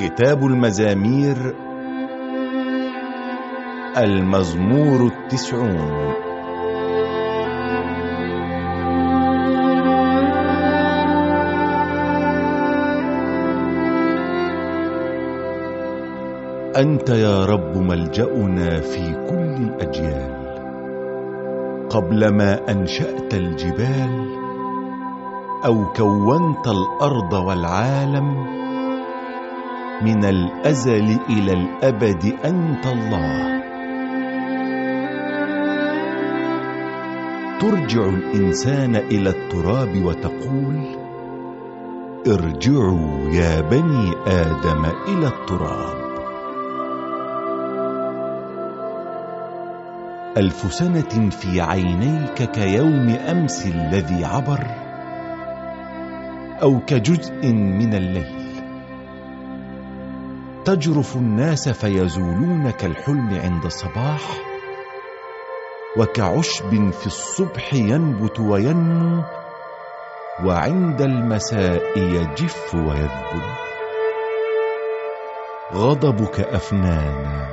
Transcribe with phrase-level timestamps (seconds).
[0.00, 1.54] كتاب المزامير
[3.96, 6.14] المزمور التسعون.
[16.76, 20.40] أنت يا رب ملجأنا في كل الأجيال.
[21.90, 24.40] قبل ما أنشأت الجبال
[25.64, 28.59] أو كونت الأرض والعالم
[30.02, 33.60] من الأزل إلى الأبد أنت الله.
[37.60, 40.96] ترجع الإنسان إلى التراب وتقول
[42.26, 46.00] ارجعوا يا بني آدم إلى التراب.
[50.36, 54.66] ألف سنة في عينيك كيوم أمس الذي عبر
[56.62, 58.39] أو كجزء من الليل.
[60.70, 64.20] تجرف الناس فيزولون كالحلم عند الصباح
[65.96, 69.22] وكعشب في الصبح ينبت وينمو
[70.44, 73.42] وعند المساء يجف ويذبل.
[75.74, 77.46] غضبك أفنانا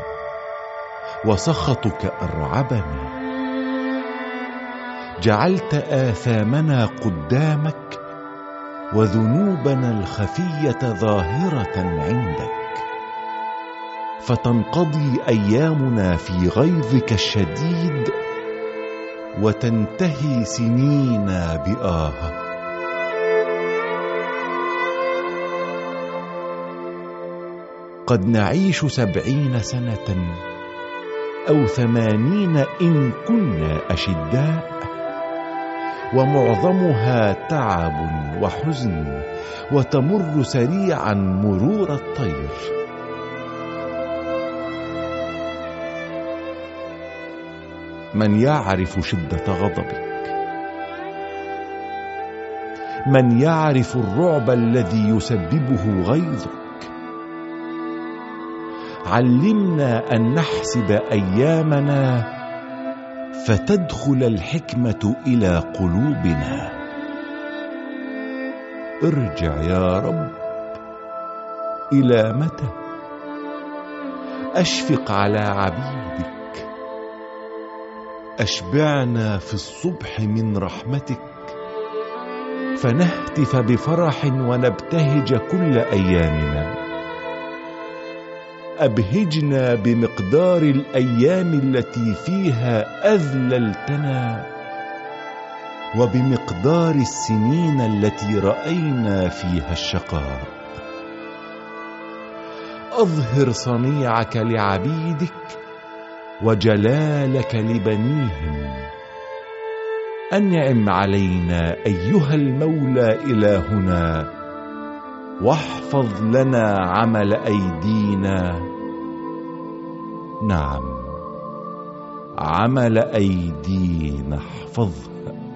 [1.25, 3.09] وسخطك أرعبنا.
[5.21, 7.99] جعلت آثامنا قدامك
[8.93, 12.66] وذنوبنا الخفية ظاهرة عندك.
[14.27, 18.11] فتنقضي أيامنا في غيظك الشديد
[19.41, 22.11] وتنتهي سنينا بآه.
[28.07, 30.35] قد نعيش سبعين سنة
[31.49, 34.69] أو ثمانين إن كنا أشداء
[36.15, 37.93] ومعظمها تعب
[38.41, 39.21] وحزن
[39.71, 42.76] وتمر سريعا مرور الطير.
[48.15, 50.03] من يعرف شدة غضبك.
[53.07, 56.49] من يعرف الرعب الذي يسببه غيظك.
[59.05, 62.33] علمنا أن نحسب أيامنا
[63.47, 66.71] فتدخل الحكمة إلى قلوبنا.
[69.03, 70.29] ارجع يا رب
[71.93, 72.69] إلى متى؟
[74.55, 76.06] أشفق على عبيدك.
[78.39, 81.21] أشبعنا في الصبح من رحمتك.
[82.77, 86.75] فنهتف بفرح ونبتهج كل أيامنا.
[88.79, 94.45] أبهجنا بمقدار الأيام التي فيها أذللتنا
[95.97, 100.47] وبمقدار السنين التي رأينا فيها الشقاء.
[102.91, 105.56] أظهر صنيعك لعبيدك
[106.43, 108.67] وجلالك لبنيهم.
[110.33, 114.33] انعم علينا أيها المولى إلهنا
[115.41, 118.59] واحفظ لنا عمل أيدينا.
[120.47, 120.97] نعم
[122.37, 125.46] عمل أيدينا احفظها.